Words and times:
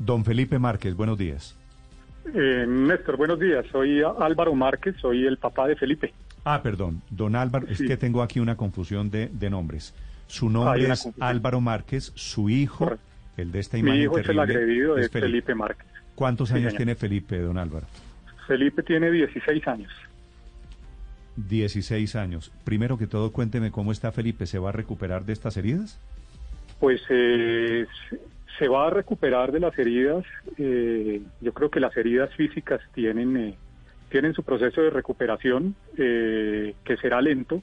Don 0.00 0.24
Felipe 0.24 0.58
Márquez, 0.58 0.94
buenos 0.94 1.18
días. 1.18 1.56
Eh, 2.34 2.64
Néstor, 2.66 3.18
buenos 3.18 3.38
días. 3.38 3.66
Soy 3.70 4.02
Álvaro 4.02 4.54
Márquez, 4.54 4.96
soy 4.98 5.26
el 5.26 5.36
papá 5.36 5.68
de 5.68 5.76
Felipe. 5.76 6.14
Ah, 6.42 6.62
perdón, 6.62 7.02
don 7.10 7.36
Álvaro, 7.36 7.66
es 7.68 7.78
que 7.82 7.98
tengo 7.98 8.22
aquí 8.22 8.40
una 8.40 8.56
confusión 8.56 9.10
de, 9.10 9.28
nombres. 9.50 9.94
Su 10.26 10.48
nombre 10.48 10.90
es 10.90 11.06
Álvaro 11.20 11.60
Márquez, 11.60 12.12
su 12.14 12.48
hijo, 12.48 12.96
el 13.36 13.52
de 13.52 13.58
esta 13.58 13.76
imagen 13.76 13.98
Mi 13.98 14.04
hijo 14.04 14.18
es 14.18 14.28
el 14.28 14.38
agredido, 14.38 14.96
es 14.96 15.10
Felipe. 15.10 15.54
Márquez. 15.54 15.86
¿Cuántos 16.14 16.50
años 16.52 16.74
tiene 16.74 16.94
Felipe, 16.94 17.38
don 17.38 17.58
Álvaro? 17.58 17.86
Felipe 18.46 18.82
tiene 18.82 19.10
16 19.10 19.68
años. 19.68 19.92
16 21.36 22.16
años. 22.16 22.50
Primero 22.64 22.96
que 22.96 23.06
todo, 23.06 23.32
cuénteme 23.32 23.70
cómo 23.70 23.92
está 23.92 24.12
Felipe. 24.12 24.46
¿Se 24.46 24.58
va 24.58 24.70
a 24.70 24.72
recuperar 24.72 25.26
de 25.26 25.34
estas 25.34 25.58
heridas? 25.58 26.00
Pues 26.78 27.02
eh, 27.10 27.86
se 28.58 28.68
va 28.68 28.86
a 28.86 28.90
recuperar 28.90 29.52
de 29.52 29.60
las 29.60 29.78
heridas. 29.78 30.24
Eh, 30.58 31.22
yo 31.40 31.52
creo 31.52 31.70
que 31.70 31.80
las 31.80 31.96
heridas 31.96 32.34
físicas 32.34 32.80
tienen, 32.94 33.36
eh, 33.36 33.54
tienen 34.10 34.34
su 34.34 34.42
proceso 34.42 34.82
de 34.82 34.90
recuperación, 34.90 35.74
que 35.96 36.96
será 37.00 37.20
lento. 37.20 37.62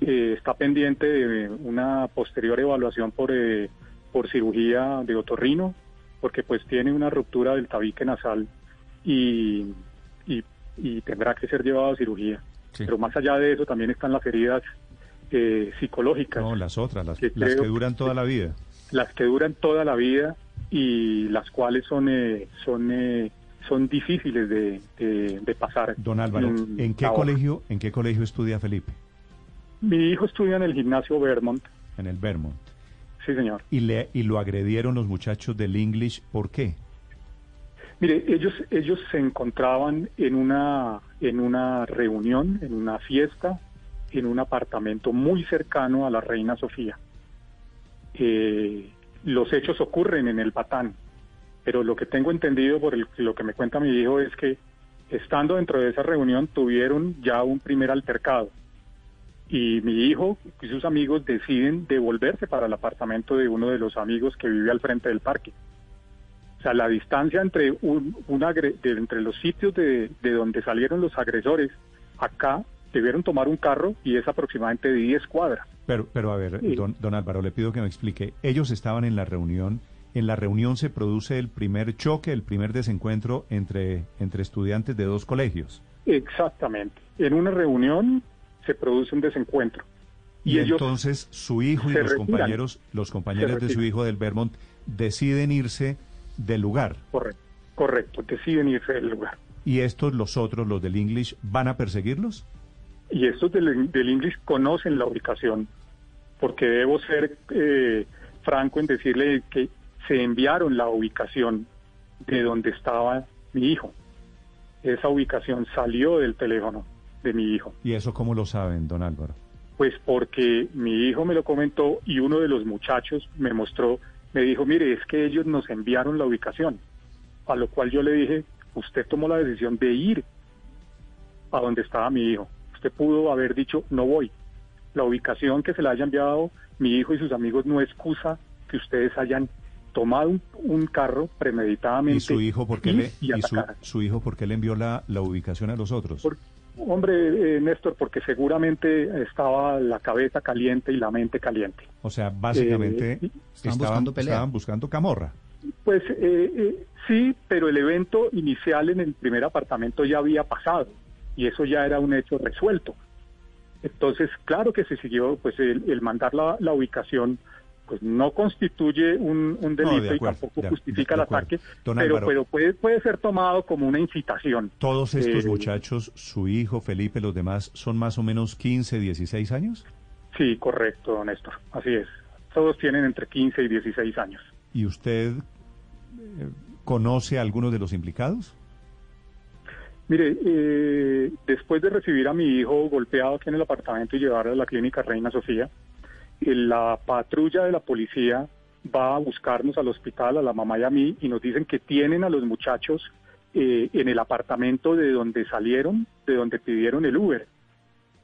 está 0.00 0.54
pendiente 0.54 1.06
de 1.06 1.48
una 1.48 2.08
posterior 2.08 2.60
evaluación 2.60 3.10
por, 3.10 3.32
por 4.12 4.28
cirugía 4.30 5.02
de 5.04 5.16
otorrino, 5.16 5.74
porque 6.20 6.42
pues 6.42 6.64
tiene 6.66 6.92
una 6.92 7.10
ruptura 7.10 7.54
del 7.54 7.68
tabique 7.68 8.04
nasal 8.04 8.46
y, 9.04 9.72
y 10.26 11.00
tendrá 11.02 11.34
que 11.34 11.48
ser 11.48 11.62
llevado 11.62 11.92
a 11.92 11.96
cirugía. 11.96 12.42
Pero 12.76 12.98
más 12.98 13.16
allá 13.16 13.36
de 13.36 13.52
eso 13.52 13.66
también 13.66 13.90
están 13.90 14.12
las 14.12 14.24
heridas 14.26 14.62
eh, 15.30 15.72
psicológicas. 15.80 16.42
No, 16.42 16.54
las 16.54 16.78
otras, 16.78 17.06
las 17.06 17.18
que, 17.18 17.30
duran 17.30 17.96
toda 17.96 18.14
la 18.14 18.24
vida. 18.24 18.54
Las 18.90 19.12
que 19.14 19.24
duran 19.24 19.54
toda 19.54 19.84
la 19.84 19.94
vida 19.94 20.36
y 20.70 21.28
las 21.28 21.50
cuales 21.50 21.84
son 21.84 22.08
eh, 22.08 22.48
son 22.64 22.90
eh, 22.90 23.30
son 23.68 23.88
difíciles 23.88 24.48
de, 24.48 24.80
de, 24.98 25.54
pasar. 25.54 25.94
Don 25.98 26.20
Álvaro, 26.20 26.48
¿en, 26.48 26.94
qué 26.94 27.06
colegio 27.06 27.62
en 27.68 27.78
qué 27.78 27.92
colegio 27.92 28.22
estudia 28.22 28.58
Felipe? 28.58 28.92
Mi 29.80 30.10
hijo 30.10 30.24
estudia 30.24 30.56
en 30.56 30.62
el 30.62 30.74
gimnasio 30.74 31.20
Vermont. 31.20 31.62
En 31.98 32.06
el 32.06 32.16
Vermont. 32.16 32.56
Sí, 33.26 33.34
señor. 33.34 33.62
¿Y, 33.70 33.80
le, 33.80 34.08
y 34.14 34.22
lo 34.22 34.38
agredieron 34.38 34.94
los 34.94 35.06
muchachos 35.06 35.56
del 35.56 35.76
English? 35.76 36.22
¿Por 36.32 36.50
qué? 36.50 36.74
Mire, 38.00 38.24
ellos, 38.28 38.54
ellos 38.70 38.98
se 39.10 39.18
encontraban 39.18 40.08
en 40.16 40.34
una, 40.34 41.00
en 41.20 41.40
una 41.40 41.84
reunión, 41.84 42.58
en 42.62 42.72
una 42.72 42.98
fiesta, 43.00 43.60
en 44.12 44.26
un 44.26 44.38
apartamento 44.38 45.12
muy 45.12 45.44
cercano 45.44 46.06
a 46.06 46.10
la 46.10 46.20
Reina 46.20 46.56
Sofía. 46.56 46.98
Eh, 48.18 48.90
los 49.24 49.52
hechos 49.52 49.80
ocurren 49.80 50.28
en 50.28 50.38
el 50.38 50.52
Patán, 50.52 50.94
pero 51.64 51.82
lo 51.82 51.96
que 51.96 52.06
tengo 52.06 52.30
entendido 52.30 52.80
por 52.80 52.96
lo 52.96 53.34
que 53.34 53.44
me 53.44 53.54
cuenta 53.54 53.80
mi 53.80 53.90
hijo 53.90 54.20
es 54.20 54.34
que 54.36 54.58
estando 55.10 55.56
dentro 55.56 55.80
de 55.80 55.90
esa 55.90 56.02
reunión 56.02 56.46
tuvieron 56.48 57.16
ya 57.22 57.42
un 57.42 57.60
primer 57.60 57.90
altercado 57.90 58.50
y 59.48 59.80
mi 59.82 60.04
hijo 60.04 60.38
y 60.60 60.68
sus 60.68 60.84
amigos 60.84 61.24
deciden 61.24 61.86
devolverse 61.86 62.46
para 62.46 62.66
el 62.66 62.72
apartamento 62.72 63.36
de 63.36 63.48
uno 63.48 63.70
de 63.70 63.78
los 63.78 63.96
amigos 63.96 64.36
que 64.36 64.48
vive 64.48 64.70
al 64.70 64.80
frente 64.80 65.08
del 65.08 65.20
parque. 65.20 65.52
O 66.58 66.62
sea, 66.62 66.74
la 66.74 66.88
distancia 66.88 67.40
entre, 67.40 67.72
un, 67.82 68.16
entre 68.28 69.20
los 69.22 69.36
sitios 69.36 69.74
de, 69.74 70.10
donde 70.22 70.62
salieron 70.62 71.00
los 71.00 71.16
agresores, 71.16 71.70
acá 72.18 72.62
debieron 72.92 73.22
tomar 73.22 73.48
un 73.48 73.56
carro 73.56 73.94
y 74.04 74.16
es 74.16 74.26
aproximadamente 74.26 74.88
de 74.88 74.96
10 74.96 75.26
cuadras. 75.28 75.66
Pero, 75.88 76.06
pero 76.12 76.32
a 76.32 76.36
ver, 76.36 76.60
don, 76.76 76.94
don 77.00 77.14
Álvaro, 77.14 77.40
le 77.40 77.50
pido 77.50 77.72
que 77.72 77.80
me 77.80 77.86
explique. 77.86 78.34
Ellos 78.42 78.70
estaban 78.70 79.06
en 79.06 79.16
la 79.16 79.24
reunión. 79.24 79.80
En 80.12 80.26
la 80.26 80.36
reunión 80.36 80.76
se 80.76 80.90
produce 80.90 81.38
el 81.38 81.48
primer 81.48 81.96
choque, 81.96 82.30
el 82.30 82.42
primer 82.42 82.74
desencuentro 82.74 83.46
entre, 83.48 84.04
entre 84.20 84.42
estudiantes 84.42 84.98
de 84.98 85.04
dos 85.04 85.24
colegios. 85.24 85.82
Exactamente. 86.04 87.00
En 87.16 87.32
una 87.32 87.50
reunión 87.50 88.22
se 88.66 88.74
produce 88.74 89.14
un 89.14 89.22
desencuentro. 89.22 89.82
Y, 90.44 90.58
entonces 90.58 91.26
su 91.30 91.62
hijo 91.62 91.90
y 91.90 91.94
los 91.94 92.12
compañeros, 92.12 92.80
los 92.92 93.10
compañeros 93.10 93.58
de 93.58 93.70
su 93.70 93.82
hijo 93.82 94.04
del 94.04 94.18
Vermont 94.18 94.52
deciden 94.84 95.50
irse 95.50 95.96
del 96.36 96.60
lugar. 96.60 96.96
Correcto, 97.10 97.40
correcto, 97.74 98.22
deciden 98.28 98.68
irse 98.68 98.92
del 98.92 99.08
lugar. 99.08 99.38
¿Y 99.64 99.80
estos, 99.80 100.12
los 100.12 100.36
otros, 100.36 100.68
los 100.68 100.82
del 100.82 100.96
English, 100.96 101.34
van 101.42 101.66
a 101.66 101.78
perseguirlos? 101.78 102.44
Y 103.10 103.26
estos 103.26 103.50
del, 103.52 103.90
del 103.90 104.08
English 104.10 104.36
conocen 104.44 104.98
la 104.98 105.06
ubicación, 105.06 105.66
porque 106.40 106.66
debo 106.66 106.98
ser 107.00 107.36
eh, 107.50 108.06
franco 108.42 108.80
en 108.80 108.86
decirle 108.86 109.42
que 109.50 109.68
se 110.06 110.22
enviaron 110.22 110.76
la 110.76 110.88
ubicación 110.88 111.66
de 112.26 112.42
donde 112.42 112.70
estaba 112.70 113.24
mi 113.52 113.72
hijo. 113.72 113.92
Esa 114.82 115.08
ubicación 115.08 115.66
salió 115.74 116.18
del 116.18 116.34
teléfono 116.34 116.84
de 117.22 117.32
mi 117.32 117.54
hijo. 117.54 117.74
¿Y 117.84 117.92
eso 117.92 118.14
cómo 118.14 118.34
lo 118.34 118.46
saben, 118.46 118.88
don 118.88 119.02
Álvaro? 119.02 119.34
Pues 119.76 119.94
porque 120.04 120.68
mi 120.74 121.08
hijo 121.08 121.24
me 121.24 121.34
lo 121.34 121.44
comentó 121.44 122.00
y 122.04 122.18
uno 122.18 122.40
de 122.40 122.48
los 122.48 122.64
muchachos 122.64 123.28
me 123.36 123.52
mostró 123.52 124.00
me 124.32 124.42
dijo, 124.42 124.66
mire, 124.66 124.92
es 124.92 125.04
que 125.06 125.24
ellos 125.24 125.46
nos 125.46 125.68
enviaron 125.70 126.18
la 126.18 126.26
ubicación, 126.26 126.78
a 127.46 127.56
lo 127.56 127.68
cual 127.68 127.90
yo 127.90 128.02
le 128.02 128.12
dije, 128.12 128.44
usted 128.74 129.06
tomó 129.06 129.26
la 129.26 129.38
decisión 129.38 129.78
de 129.78 129.92
ir 129.92 130.24
a 131.50 131.60
donde 131.60 131.82
estaba 131.82 132.10
mi 132.10 132.32
hijo. 132.32 132.48
Usted 132.74 132.92
pudo 132.92 133.32
haber 133.32 133.54
dicho, 133.54 133.84
no 133.90 134.06
voy. 134.06 134.30
La 134.98 135.04
ubicación 135.04 135.62
que 135.62 135.74
se 135.74 135.80
le 135.80 135.90
haya 135.90 136.02
enviado 136.02 136.50
mi 136.80 136.96
hijo 136.96 137.14
y 137.14 137.18
sus 137.18 137.30
amigos 137.30 137.64
no 137.66 137.80
excusa 137.80 138.36
que 138.68 138.78
ustedes 138.78 139.16
hayan 139.16 139.48
tomado 139.92 140.32
un, 140.54 140.86
carro 140.86 141.28
premeditadamente. 141.38 142.16
¿Y 142.16 142.20
su 142.20 142.40
hijo 142.40 142.66
por 142.66 142.80
qué, 142.80 142.92
le, 142.92 143.12
y 143.20 143.30
su, 143.80 144.02
hijo 144.02 144.18
por 144.18 144.36
qué 144.36 144.48
le 144.48 144.54
envió 144.54 144.74
la, 144.74 145.04
la 145.06 145.20
ubicación 145.20 145.70
a 145.70 145.76
los 145.76 145.92
otros? 145.92 146.26
Hombre, 146.76 147.56
eh, 147.56 147.60
Néstor, 147.60 147.94
porque 147.94 148.20
seguramente 148.22 149.22
estaba 149.22 149.78
la 149.78 150.00
cabeza 150.00 150.40
caliente 150.40 150.92
y 150.92 150.96
la 150.96 151.12
mente 151.12 151.38
caliente. 151.38 151.84
O 152.02 152.10
sea, 152.10 152.32
básicamente 152.34 153.20
eh, 153.22 153.30
estaban, 153.62 154.50
buscando 154.50 154.90
camorra. 154.90 155.32
Pues 155.84 156.02
eh, 156.08 156.86
sí, 157.06 157.36
pero 157.46 157.68
el 157.68 157.76
evento 157.76 158.30
inicial 158.32 158.90
en 158.90 158.98
el 158.98 159.14
primer 159.14 159.44
apartamento 159.44 160.04
ya 160.04 160.18
había 160.18 160.42
pasado 160.42 160.88
y 161.36 161.46
eso 161.46 161.64
ya 161.64 161.86
era 161.86 162.00
un 162.00 162.12
hecho 162.14 162.36
resuelto. 162.36 162.96
Entonces, 163.82 164.30
claro 164.44 164.72
que 164.72 164.84
se 164.84 164.96
siguió, 164.96 165.36
pues 165.36 165.58
el, 165.58 166.00
mandar 166.00 166.34
la, 166.34 166.56
la 166.60 166.72
ubicación 166.72 167.38
pues 167.88 168.02
no 168.02 168.32
constituye 168.32 169.16
un, 169.16 169.56
delito 169.74 170.14
y 170.14 170.18
tampoco 170.18 170.62
justifica 170.68 171.14
el 171.14 171.22
ataque, 171.22 171.58
pero, 171.82 172.44
puede, 172.44 172.74
puede 172.74 173.00
ser 173.00 173.16
tomado 173.16 173.62
como 173.62 173.88
una 173.88 173.98
incitación. 173.98 174.70
¿Todos 174.78 175.14
estos 175.14 175.46
eh, 175.46 175.48
muchachos, 175.48 176.12
su 176.14 176.48
hijo, 176.48 176.80
Felipe, 176.80 177.20
los 177.20 177.34
demás, 177.34 177.70
son 177.72 177.96
más 177.96 178.18
o 178.18 178.22
menos 178.22 178.54
15, 178.56 179.00
16 179.00 179.52
años? 179.52 179.86
Sí, 180.36 180.56
correcto, 180.58 181.24
Néstor, 181.24 181.54
así 181.72 181.94
es. 181.94 182.06
Todos 182.52 182.76
tienen 182.78 183.04
entre 183.04 183.26
15 183.26 183.62
y 183.62 183.68
16 183.68 184.18
años. 184.18 184.42
¿Y 184.74 184.84
usted 184.84 185.32
eh, 185.32 186.48
conoce 186.84 187.38
a 187.38 187.42
algunos 187.42 187.72
de 187.72 187.78
los 187.78 187.92
implicados? 187.92 188.54
Mire, 190.08 190.36
eh, 190.42 191.30
después 191.46 191.82
de 191.82 191.90
recibir 191.90 192.28
a 192.28 192.32
mi 192.32 192.60
hijo 192.60 192.88
golpeado 192.88 193.34
aquí 193.34 193.50
en 193.50 193.56
el 193.56 193.62
apartamento 193.62 194.16
y 194.16 194.20
llevarlo 194.20 194.52
a 194.52 194.56
la 194.56 194.66
clínica 194.66 195.02
Reina 195.02 195.30
Sofía, 195.30 195.68
la 196.40 196.98
patrulla 197.04 197.64
de 197.64 197.72
la 197.72 197.80
policía 197.80 198.48
va 198.94 199.16
a 199.16 199.18
buscarnos 199.18 199.76
al 199.76 199.88
hospital, 199.88 200.38
a 200.38 200.42
la 200.42 200.54
mamá 200.54 200.78
y 200.78 200.84
a 200.84 200.90
mí, 200.90 201.16
y 201.20 201.28
nos 201.28 201.42
dicen 201.42 201.66
que 201.66 201.78
tienen 201.78 202.24
a 202.24 202.30
los 202.30 202.42
muchachos 202.44 203.02
eh, 203.52 203.90
en 203.92 204.08
el 204.08 204.18
apartamento 204.18 204.96
de 204.96 205.10
donde 205.10 205.44
salieron, 205.46 206.06
de 206.26 206.34
donde 206.36 206.58
pidieron 206.58 207.04
el 207.04 207.16
Uber, 207.16 207.46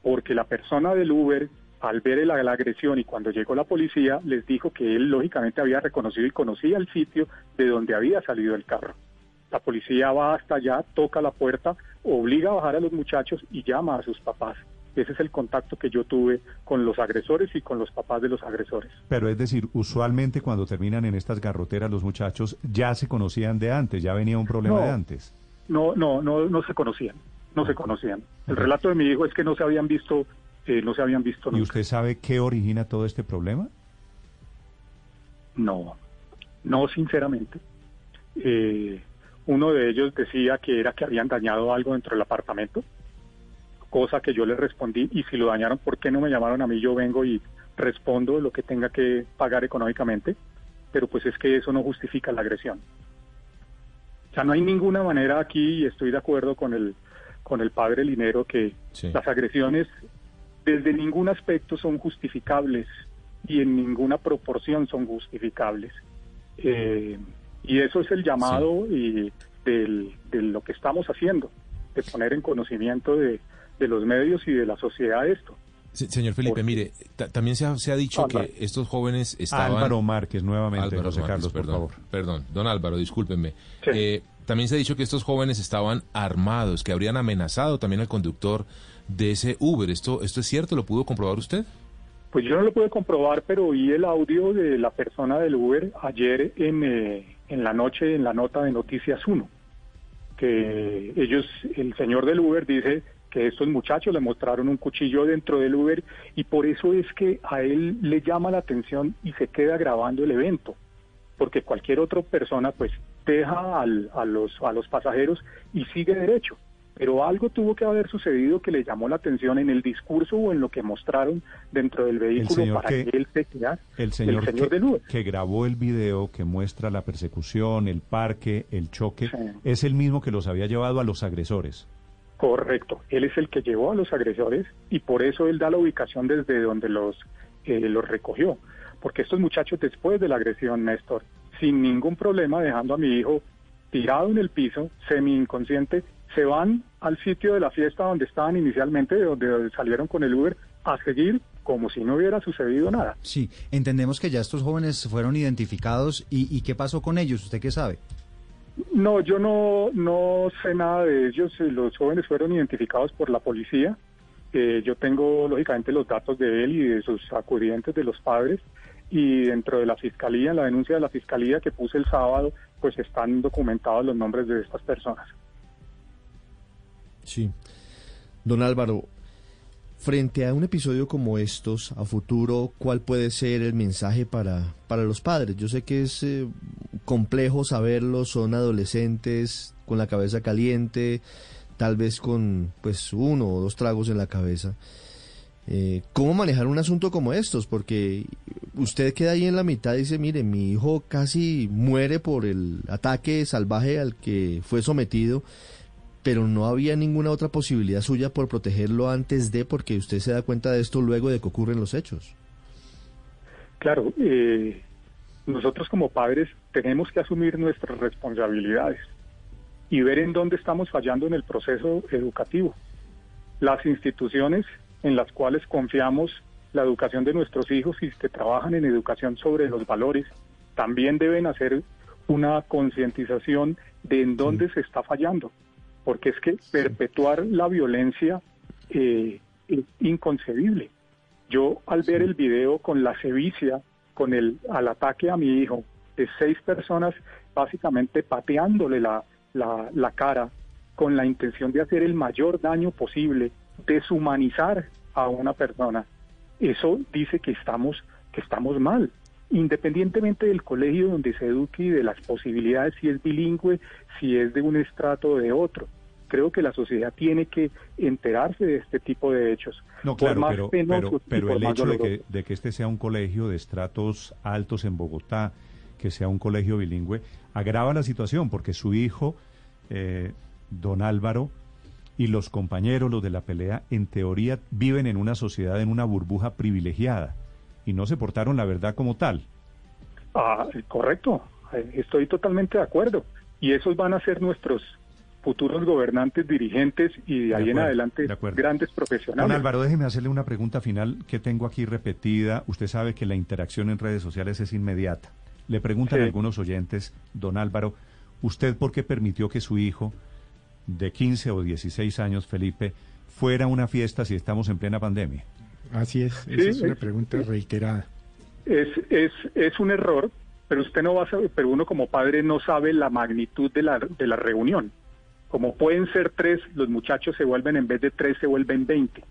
porque 0.01 0.33
la 0.33 0.45
persona 0.45 0.95
del 0.95 1.11
Uber, 1.11 1.49
al 1.81 2.01
ver 2.01 2.25
la 2.25 2.51
agresión 2.51 2.97
y 2.97 3.03
cuando 3.03 3.29
llegó 3.29 3.53
la 3.53 3.63
policía, 3.63 4.19
les 4.23 4.45
dijo 4.47 4.71
que 4.71 4.95
él 4.95 5.09
lógicamente 5.09 5.61
había 5.61 5.81
reconocido 5.81 6.25
y 6.25 6.31
conocía 6.31 6.77
el 6.77 6.87
sitio 6.91 7.27
de 7.57 7.67
donde 7.67 7.93
había 7.93 8.21
salido 8.21 8.55
el 8.55 8.65
carro. 8.65 8.95
La 9.51 9.59
policía 9.59 10.11
va 10.11 10.35
hasta 10.35 10.55
allá, 10.55 10.83
toca 10.93 11.21
la 11.21 11.31
puerta, 11.31 11.75
obliga 12.03 12.51
a 12.51 12.55
bajar 12.55 12.75
a 12.75 12.79
los 12.79 12.91
muchachos 12.91 13.43
y 13.51 13.63
llama 13.63 13.97
a 13.97 14.03
sus 14.03 14.19
papás. 14.19 14.57
Ese 14.95 15.11
es 15.11 15.19
el 15.19 15.29
contacto 15.29 15.75
que 15.75 15.89
yo 15.89 16.05
tuve 16.05 16.39
con 16.63 16.85
los 16.85 16.97
agresores 16.99 17.53
y 17.53 17.61
con 17.61 17.77
los 17.77 17.91
papás 17.91 18.21
de 18.21 18.29
los 18.29 18.41
agresores. 18.43 18.91
Pero 19.09 19.27
es 19.27 19.37
decir, 19.37 19.67
usualmente 19.73 20.41
cuando 20.41 20.65
terminan 20.65 21.03
en 21.03 21.15
estas 21.15 21.41
garroteras 21.41 21.91
los 21.91 22.03
muchachos 22.03 22.57
ya 22.63 22.95
se 22.95 23.07
conocían 23.07 23.59
de 23.59 23.71
antes, 23.71 24.01
ya 24.01 24.13
venía 24.13 24.37
un 24.37 24.45
problema 24.45 24.81
de 24.81 24.89
antes. 24.89 25.33
No, 25.67 25.95
no, 25.95 26.21
no, 26.21 26.47
no 26.47 26.63
se 26.63 26.73
conocían, 26.73 27.15
no 27.55 27.65
se 27.65 27.75
conocían. 27.75 28.23
El 28.47 28.55
relato 28.55 28.87
de 28.87 28.95
mi 28.95 29.05
hijo 29.05 29.25
es 29.25 29.33
que 29.33 29.43
no 29.43 29.55
se 29.55 29.63
habían 29.63 29.87
visto, 29.87 30.25
eh, 30.65 30.81
no 30.81 30.93
se 30.93 31.01
habían 31.01 31.23
visto. 31.23 31.49
¿Y 31.55 31.61
usted 31.61 31.83
sabe 31.83 32.19
qué 32.19 32.39
origina 32.39 32.85
todo 32.85 33.05
este 33.05 33.23
problema? 33.23 33.67
No, 35.55 35.95
no 36.63 36.87
sinceramente. 36.87 37.59
Eh, 38.37 39.01
uno 39.47 39.73
de 39.73 39.89
ellos 39.89 40.13
decía 40.15 40.57
que 40.57 40.79
era 40.79 40.93
que 40.93 41.05
habían 41.05 41.27
dañado 41.27 41.73
algo 41.73 41.93
dentro 41.93 42.11
del 42.15 42.21
apartamento 42.21 42.83
cosa 43.95 44.19
que 44.19 44.33
yo 44.33 44.45
le 44.45 44.57
respondí 44.57 45.07
y 45.13 45.23
si 45.23 45.37
lo 45.37 45.45
dañaron, 45.45 45.77
¿por 45.77 45.97
qué 45.97 46.11
no 46.11 46.19
me 46.19 46.29
llamaron 46.29 46.61
a 46.61 46.67
mí? 46.67 46.81
Yo 46.81 46.95
vengo 46.95 47.23
y 47.23 47.41
respondo 47.77 48.41
lo 48.41 48.51
que 48.51 48.61
tenga 48.61 48.89
que 48.89 49.25
pagar 49.37 49.63
económicamente, 49.63 50.35
pero 50.91 51.07
pues 51.07 51.25
es 51.25 51.37
que 51.37 51.55
eso 51.55 51.71
no 51.71 51.81
justifica 51.81 52.33
la 52.33 52.41
agresión. 52.41 52.81
O 54.31 54.33
sea, 54.33 54.43
no 54.43 54.51
hay 54.51 54.59
ninguna 54.59 55.01
manera 55.01 55.39
aquí, 55.39 55.83
y 55.83 55.85
estoy 55.85 56.11
de 56.11 56.17
acuerdo 56.17 56.55
con 56.55 56.73
el, 56.73 56.93
con 57.41 57.61
el 57.61 57.71
padre 57.71 58.03
Linero, 58.03 58.43
que 58.43 58.73
las 59.13 59.25
agresiones 59.29 59.87
desde 60.65 60.91
ningún 60.91 61.29
aspecto 61.29 61.77
son 61.77 61.97
justificables 61.97 62.87
y 63.47 63.61
en 63.61 63.77
ninguna 63.77 64.17
proporción 64.17 64.87
son 64.87 65.05
justificables. 65.05 65.93
Eh, 66.57 67.17
y 67.67 67.79
eso 67.79 68.01
es 68.01 68.11
el 68.11 68.23
llamado 68.23 68.85
y 68.87 69.31
del, 69.63 70.13
de 70.31 70.41
lo 70.41 70.61
que 70.61 70.71
estamos 70.71 71.05
haciendo, 71.07 71.49
de 71.95 72.03
poner 72.03 72.33
en 72.33 72.41
conocimiento 72.41 73.15
de, 73.15 73.39
de 73.79 73.87
los 73.87 74.05
medios 74.05 74.47
y 74.47 74.53
de 74.53 74.65
la 74.65 74.77
sociedad 74.77 75.27
esto. 75.27 75.55
señor 75.93 76.33
Felipe, 76.33 76.63
mire, 76.63 76.91
también 77.31 77.55
se 77.55 77.65
ha, 77.65 77.77
se 77.77 77.91
ha 77.91 77.95
dicho 77.95 78.27
que 78.27 78.53
estos 78.59 78.87
jóvenes 78.87 79.35
estaban... 79.39 79.71
Álvaro 79.71 80.01
Márquez, 80.01 80.43
nuevamente, 80.43 80.97
José 80.97 81.21
Carlos, 81.25 81.51
perdón, 81.51 81.81
por 81.81 81.91
favor. 81.91 82.09
Perdón, 82.11 82.45
don 82.53 82.67
Álvaro, 82.67 82.97
discúlpenme. 82.97 83.53
Eh, 83.93 84.21
también 84.45 84.69
se 84.69 84.75
ha 84.75 84.77
dicho 84.77 84.95
que 84.95 85.03
estos 85.03 85.23
jóvenes 85.23 85.59
estaban 85.59 86.03
armados, 86.13 86.83
que 86.83 86.91
habrían 86.91 87.17
amenazado 87.17 87.79
también 87.79 88.01
al 88.01 88.07
conductor 88.07 88.65
de 89.07 89.31
ese 89.31 89.57
Uber. 89.59 89.89
¿Esto, 89.89 90.21
esto 90.21 90.41
es 90.41 90.47
cierto? 90.47 90.75
¿Lo 90.75 90.85
pudo 90.85 91.03
comprobar 91.05 91.37
usted? 91.37 91.65
Pues 92.31 92.43
yo 92.45 92.55
no 92.57 92.63
lo 92.63 92.73
pude 92.73 92.89
comprobar, 92.89 93.43
pero 93.47 93.67
oí 93.67 93.91
el 93.91 94.03
audio 94.03 94.53
de 94.53 94.77
la 94.77 94.89
persona 94.89 95.39
del 95.39 95.55
Uber 95.55 95.93
ayer 96.01 96.53
en, 96.57 96.83
eh, 96.83 97.34
en 97.49 97.63
la 97.63 97.73
noche 97.73 98.15
en 98.15 98.23
la 98.23 98.33
nota 98.33 98.63
de 98.63 98.71
Noticias 98.71 99.25
1, 99.27 99.47
que 100.37 101.13
ellos, 101.15 101.45
el 101.75 101.95
señor 101.95 102.25
del 102.25 102.39
Uber 102.39 102.65
dice 102.65 103.03
que 103.29 103.47
estos 103.47 103.67
muchachos 103.67 104.13
le 104.13 104.19
mostraron 104.19 104.69
un 104.69 104.77
cuchillo 104.77 105.25
dentro 105.25 105.59
del 105.59 105.75
Uber 105.75 106.03
y 106.35 106.45
por 106.45 106.65
eso 106.65 106.93
es 106.93 107.05
que 107.13 107.39
a 107.43 107.61
él 107.61 107.97
le 108.01 108.21
llama 108.21 108.51
la 108.51 108.59
atención 108.59 109.15
y 109.23 109.33
se 109.33 109.47
queda 109.47 109.77
grabando 109.77 110.23
el 110.23 110.31
evento, 110.31 110.75
porque 111.37 111.61
cualquier 111.61 111.99
otra 111.99 112.21
persona 112.21 112.71
pues 112.71 112.91
deja 113.25 113.81
al, 113.81 114.09
a, 114.13 114.25
los, 114.25 114.57
a 114.61 114.71
los 114.71 114.87
pasajeros 114.87 115.43
y 115.73 115.85
sigue 115.85 116.15
derecho 116.15 116.57
pero 116.95 117.25
algo 117.25 117.49
tuvo 117.49 117.75
que 117.75 117.85
haber 117.85 118.07
sucedido 118.09 118.61
que 118.61 118.71
le 118.71 118.83
llamó 118.83 119.09
la 119.09 119.17
atención 119.17 119.59
en 119.59 119.69
el 119.69 119.81
discurso 119.81 120.37
o 120.37 120.51
en 120.51 120.61
lo 120.61 120.69
que 120.69 120.81
mostraron 120.81 121.43
dentro 121.71 122.05
del 122.05 122.19
vehículo 122.19 122.75
para 122.75 122.89
que, 122.89 123.01
él 123.11 123.27
se 123.33 123.45
quedara. 123.45 123.79
El 123.97 124.13
señor, 124.13 124.45
que, 124.45 125.01
que, 125.09 125.23
grabó 125.23 125.65
el 125.65 125.75
video 125.75 126.31
que 126.31 126.45
muestra 126.45 126.89
la 126.89 127.01
persecución, 127.01 127.87
el 127.87 128.01
parque, 128.01 128.65
el 128.71 128.89
choque, 128.91 129.29
es 129.63 129.83
el 129.83 129.93
mismo 129.93 130.21
que 130.21 130.31
los 130.31 130.47
había 130.47 130.67
llevado 130.67 131.01
a 131.01 131.03
los 131.03 131.23
agresores. 131.23 131.87
Correcto, 132.37 133.01
él 133.09 133.25
es 133.25 133.37
el 133.37 133.49
que 133.49 133.61
llevó 133.61 133.91
a 133.91 133.95
los 133.95 134.11
agresores 134.13 134.65
y 134.89 134.99
por 134.99 135.21
eso 135.21 135.47
él 135.47 135.57
da 135.57 135.69
la 135.69 135.77
ubicación 135.77 136.27
desde 136.27 136.61
donde 136.61 136.89
los, 136.89 137.17
eh, 137.65 137.79
los 137.81 138.07
recogió. 138.07 138.57
Porque 139.01 139.21
estos 139.21 139.39
muchachos 139.39 139.79
después 139.79 140.19
de 140.19 140.27
la 140.27 140.35
agresión, 140.37 140.85
Néstor, 140.85 141.23
sin 141.59 141.81
ningún 141.81 142.15
problema, 142.15 142.61
dejando 142.61 142.93
a 142.93 142.97
mi 142.97 143.19
hijo 143.19 143.41
tirado 143.91 144.29
en 144.29 144.37
el 144.37 144.49
piso, 144.49 144.89
semi 145.07 145.35
inconsciente, 145.35 146.03
se 146.33 146.45
van 146.45 146.83
al 146.99 147.17
sitio 147.23 147.53
de 147.53 147.59
la 147.59 147.71
fiesta 147.71 148.03
donde 148.03 148.25
estaban 148.25 148.57
inicialmente, 148.57 149.15
de 149.15 149.25
donde 149.25 149.69
salieron 149.75 150.07
con 150.07 150.23
el 150.23 150.33
Uber, 150.33 150.57
a 150.83 150.97
seguir 151.03 151.41
como 151.63 151.89
si 151.89 152.03
no 152.03 152.15
hubiera 152.15 152.39
sucedido 152.41 152.91
nada. 152.91 153.17
Sí, 153.21 153.49
entendemos 153.71 154.19
que 154.19 154.29
ya 154.29 154.39
estos 154.39 154.61
jóvenes 154.61 155.07
fueron 155.09 155.35
identificados 155.35 156.25
y, 156.29 156.61
qué 156.61 156.75
pasó 156.75 157.01
con 157.01 157.17
ellos, 157.17 157.43
¿usted 157.43 157.59
qué 157.59 157.71
sabe? 157.71 157.97
No, 158.93 159.19
yo 159.21 159.39
no, 159.39 159.89
no 159.93 160.49
sé 160.61 160.75
nada 160.75 161.05
de 161.05 161.29
ellos. 161.29 161.53
Los 161.59 161.97
jóvenes 161.97 162.27
fueron 162.27 162.51
identificados 162.51 163.11
por 163.13 163.29
la 163.29 163.39
policía. 163.39 163.97
Eh, 164.53 164.83
yo 164.85 164.95
tengo, 164.95 165.47
lógicamente, 165.47 165.91
los 165.91 166.07
datos 166.07 166.37
de 166.37 166.63
él 166.63 166.71
y 166.75 166.87
de 166.89 167.01
sus 167.01 167.21
acudientes, 167.33 167.95
de 167.95 168.03
los 168.03 168.19
padres. 168.21 168.59
Y 169.09 169.45
dentro 169.45 169.79
de 169.79 169.85
la 169.85 169.95
fiscalía, 169.95 170.51
en 170.51 170.57
la 170.57 170.65
denuncia 170.65 170.95
de 170.95 171.01
la 171.01 171.09
fiscalía 171.09 171.61
que 171.61 171.71
puse 171.71 171.97
el 171.97 172.05
sábado, 172.05 172.53
pues 172.81 172.97
están 172.99 173.41
documentados 173.41 174.05
los 174.05 174.15
nombres 174.15 174.47
de 174.47 174.61
estas 174.61 174.81
personas. 174.81 175.27
Sí. 177.25 177.51
Don 178.43 178.61
Álvaro, 178.61 179.07
frente 179.97 180.45
a 180.45 180.53
un 180.53 180.63
episodio 180.63 181.07
como 181.07 181.37
estos, 181.37 181.91
a 181.93 182.05
futuro, 182.05 182.71
¿cuál 182.77 183.01
puede 183.01 183.31
ser 183.31 183.61
el 183.61 183.73
mensaje 183.73 184.25
para, 184.25 184.75
para 184.87 185.03
los 185.03 185.19
padres? 185.19 185.55
Yo 185.55 185.67
sé 185.67 185.81
que 185.81 186.03
es 186.03 186.21
eh, 186.23 186.47
complejo 187.05 187.63
saberlo, 187.63 188.25
son 188.25 188.53
adolescentes 188.53 189.73
con 189.85 189.97
la 189.97 190.07
cabeza 190.07 190.41
caliente, 190.41 191.21
tal 191.77 191.97
vez 191.97 192.19
con 192.19 192.71
pues 192.81 193.13
uno 193.13 193.47
o 193.47 193.61
dos 193.61 193.75
tragos 193.75 194.09
en 194.09 194.17
la 194.17 194.27
cabeza. 194.27 194.75
Eh, 195.67 196.03
¿Cómo 196.13 196.35
manejar 196.35 196.67
un 196.67 196.77
asunto 196.77 197.09
como 197.09 197.33
estos? 197.33 197.65
Porque 197.65 198.25
usted 198.75 199.13
queda 199.13 199.31
ahí 199.31 199.45
en 199.45 199.55
la 199.55 199.63
mitad 199.63 199.95
y 199.95 199.99
dice, 199.99 200.19
mire, 200.19 200.43
mi 200.43 200.71
hijo 200.71 201.03
casi 201.07 201.67
muere 201.71 202.19
por 202.19 202.45
el 202.45 202.81
ataque 202.87 203.45
salvaje 203.45 203.99
al 203.99 204.15
que 204.15 204.61
fue 204.63 204.83
sometido 204.83 205.43
pero 206.25 206.47
no 206.47 206.65
había 206.65 206.95
ninguna 206.95 207.29
otra 207.29 207.49
posibilidad 207.49 208.01
suya 208.01 208.31
por 208.31 208.47
protegerlo 208.47 209.11
antes 209.11 209.51
de, 209.51 209.63
porque 209.63 209.95
usted 209.95 210.17
se 210.17 210.33
da 210.33 210.41
cuenta 210.41 210.71
de 210.71 210.81
esto 210.81 210.99
luego 210.99 211.29
de 211.29 211.39
que 211.39 211.47
ocurren 211.47 211.79
los 211.79 211.93
hechos. 211.93 212.35
Claro, 213.77 214.11
eh, 214.17 214.81
nosotros 215.45 215.87
como 215.87 216.09
padres 216.09 216.49
tenemos 216.73 217.11
que 217.11 217.19
asumir 217.19 217.59
nuestras 217.59 217.99
responsabilidades 217.99 218.99
y 219.91 220.01
ver 220.01 220.17
en 220.17 220.33
dónde 220.33 220.55
estamos 220.55 220.89
fallando 220.89 221.27
en 221.27 221.35
el 221.35 221.43
proceso 221.43 222.03
educativo. 222.09 222.73
Las 223.59 223.85
instituciones 223.85 224.65
en 225.03 225.15
las 225.15 225.31
cuales 225.31 225.67
confiamos 225.67 226.31
la 226.73 226.81
educación 226.81 227.23
de 227.23 227.35
nuestros 227.35 227.69
hijos 227.69 227.97
y 228.01 228.09
que 228.09 228.29
trabajan 228.29 228.73
en 228.73 228.85
educación 228.85 229.37
sobre 229.37 229.69
los 229.69 229.85
valores, 229.85 230.25
también 230.73 231.19
deben 231.19 231.45
hacer 231.45 231.83
una 232.25 232.63
concientización 232.63 233.77
de 234.01 234.23
en 234.23 234.37
dónde 234.37 234.69
se 234.69 234.79
está 234.79 235.03
fallando 235.03 235.51
porque 236.05 236.29
es 236.29 236.39
que 236.39 236.57
perpetuar 236.71 237.45
la 237.45 237.67
violencia 237.67 238.41
eh, 238.89 239.41
es 239.67 239.79
inconcebible. 239.99 240.89
Yo 241.49 241.81
al 241.87 242.03
ver 242.03 242.21
el 242.21 242.35
video 242.35 242.77
con 242.77 243.03
la 243.03 243.19
sevicia, 243.19 243.81
con 244.13 244.33
el 244.33 244.59
al 244.69 244.87
ataque 244.87 245.29
a 245.29 245.35
mi 245.35 245.59
hijo, 245.59 245.83
de 246.15 246.29
seis 246.39 246.57
personas 246.63 247.13
básicamente 247.53 248.23
pateándole 248.23 249.01
la, 249.01 249.23
la, 249.53 249.89
la 249.93 250.11
cara 250.11 250.49
con 250.95 251.17
la 251.17 251.25
intención 251.25 251.73
de 251.73 251.81
hacer 251.81 252.03
el 252.03 252.13
mayor 252.13 252.61
daño 252.61 252.91
posible, 252.91 253.51
deshumanizar 253.85 254.85
a 255.13 255.27
una 255.27 255.53
persona, 255.53 256.05
eso 256.59 256.99
dice 257.11 257.39
que 257.39 257.51
estamos, 257.51 258.01
que 258.31 258.41
estamos 258.41 258.79
mal 258.79 259.11
independientemente 259.49 260.47
del 260.47 260.63
colegio 260.63 261.09
donde 261.09 261.33
se 261.37 261.45
eduque 261.45 261.83
y 261.83 261.89
de 261.89 262.03
las 262.03 262.19
posibilidades, 262.21 262.93
si 262.99 263.09
es 263.09 263.21
bilingüe, 263.21 263.79
si 264.19 264.37
es 264.37 264.53
de 264.53 264.61
un 264.61 264.75
estrato 264.75 265.29
o 265.29 265.37
de 265.37 265.51
otro. 265.51 265.87
Creo 266.27 266.51
que 266.51 266.61
la 266.61 266.71
sociedad 266.71 267.13
tiene 267.13 267.45
que 267.45 267.71
enterarse 267.97 268.65
de 268.65 268.77
este 268.77 268.99
tipo 268.99 269.31
de 269.31 269.53
hechos. 269.53 269.83
No, 270.03 270.15
claro, 270.15 270.69
pero, 270.71 271.21
pero, 271.27 271.53
el 271.53 271.63
hecho 271.63 271.85
de 271.85 271.97
que, 271.97 272.21
de 272.27 272.43
que 272.43 272.53
este 272.53 272.71
sea 272.71 272.87
un 272.87 272.97
colegio 272.97 273.47
de 273.47 273.55
estratos 273.55 274.35
altos 274.43 274.85
en 274.85 274.97
Bogotá, 274.97 275.53
que 275.99 276.11
sea 276.11 276.27
un 276.27 276.39
colegio 276.39 276.77
bilingüe, 276.77 277.21
agrava 277.53 277.93
la 277.93 278.03
situación 278.03 278.49
porque 278.49 278.73
su 278.73 278.93
hijo, 278.93 279.35
eh, 279.89 280.33
don 280.69 281.01
Álvaro, 281.01 281.49
y 282.17 282.27
los 282.27 282.49
compañeros, 282.49 283.11
los 283.11 283.21
de 283.21 283.29
la 283.29 283.41
pelea, 283.41 283.83
en 283.89 284.07
teoría 284.07 284.59
viven 284.71 285.05
en 285.07 285.17
una 285.17 285.35
sociedad, 285.35 285.81
en 285.81 285.89
una 285.89 286.05
burbuja 286.05 286.55
privilegiada 286.55 287.35
y 287.85 287.93
no 287.93 288.05
se 288.05 288.17
portaron 288.17 288.57
la 288.57 288.65
verdad 288.65 288.95
como 288.95 289.15
tal. 289.15 289.43
Ah, 290.33 290.67
correcto, 290.87 291.41
eh, 291.73 291.91
estoy 291.93 292.27
totalmente 292.27 292.77
de 292.77 292.83
acuerdo. 292.83 293.23
Y 293.59 293.73
esos 293.73 293.95
van 293.95 294.13
a 294.13 294.19
ser 294.19 294.41
nuestros 294.41 294.81
futuros 295.45 295.85
gobernantes, 295.85 296.47
dirigentes 296.47 297.11
y 297.27 297.49
de, 297.49 297.55
ahí 297.55 297.69
en 297.69 297.77
adelante 297.77 298.27
grandes 298.55 298.89
profesionales. 298.89 299.47
Don 299.47 299.55
Álvaro, 299.55 299.79
déjeme 299.79 300.03
hacerle 300.05 300.27
una 300.27 300.43
pregunta 300.43 300.81
final 300.81 301.19
que 301.27 301.37
tengo 301.37 301.67
aquí 301.67 301.85
repetida. 301.85 302.63
Usted 302.65 302.87
sabe 302.87 303.13
que 303.13 303.27
la 303.27 303.35
interacción 303.35 303.91
en 303.91 303.99
redes 303.99 304.23
sociales 304.23 304.59
es 304.59 304.73
inmediata. 304.73 305.29
Le 305.67 305.79
preguntan 305.81 306.21
algunos 306.21 306.57
oyentes, 306.57 307.13
don 307.35 307.57
Álvaro, 307.57 307.93
¿usted 308.41 308.75
por 308.75 308.91
qué 308.91 309.03
permitió 309.03 309.47
que 309.47 309.61
su 309.61 309.77
hijo 309.77 310.13
de 310.87 311.11
15 311.11 311.51
o 311.51 311.61
16 311.61 312.19
años, 312.19 312.47
Felipe, 312.47 312.93
fuera 313.27 313.65
a 313.65 313.67
una 313.67 313.87
fiesta 313.87 314.25
si 314.25 314.33
estamos 314.33 314.67
en 314.69 314.79
plena 314.79 314.99
pandemia? 314.99 315.43
Así 315.93 316.23
es, 316.23 316.47
esa 316.47 316.69
es 316.69 316.81
una 316.81 316.95
pregunta 316.95 317.37
reiterada. 317.43 318.07
Es, 318.65 318.87
es, 319.11 319.31
es 319.53 319.79
un 319.79 319.91
error, 319.91 320.31
pero 320.67 320.81
usted 320.81 321.03
no 321.03 321.13
va 321.13 321.25
a 321.25 321.29
saber, 321.29 321.51
pero 321.53 321.69
uno 321.69 321.85
como 321.85 322.07
padre 322.07 322.41
no 322.41 322.59
sabe 322.59 322.93
la 322.93 323.11
magnitud 323.11 323.71
de 323.71 323.83
la, 323.83 323.99
de 323.99 324.25
la 324.25 324.37
reunión. 324.37 324.91
Como 325.47 325.75
pueden 325.75 326.11
ser 326.11 326.31
tres, 326.31 326.59
los 326.73 326.89
muchachos 326.89 327.35
se 327.37 327.45
vuelven, 327.45 327.77
en 327.77 327.87
vez 327.87 328.01
de 328.01 328.11
tres, 328.11 328.37
se 328.39 328.47
vuelven 328.47 328.85
veinte. 328.85 329.23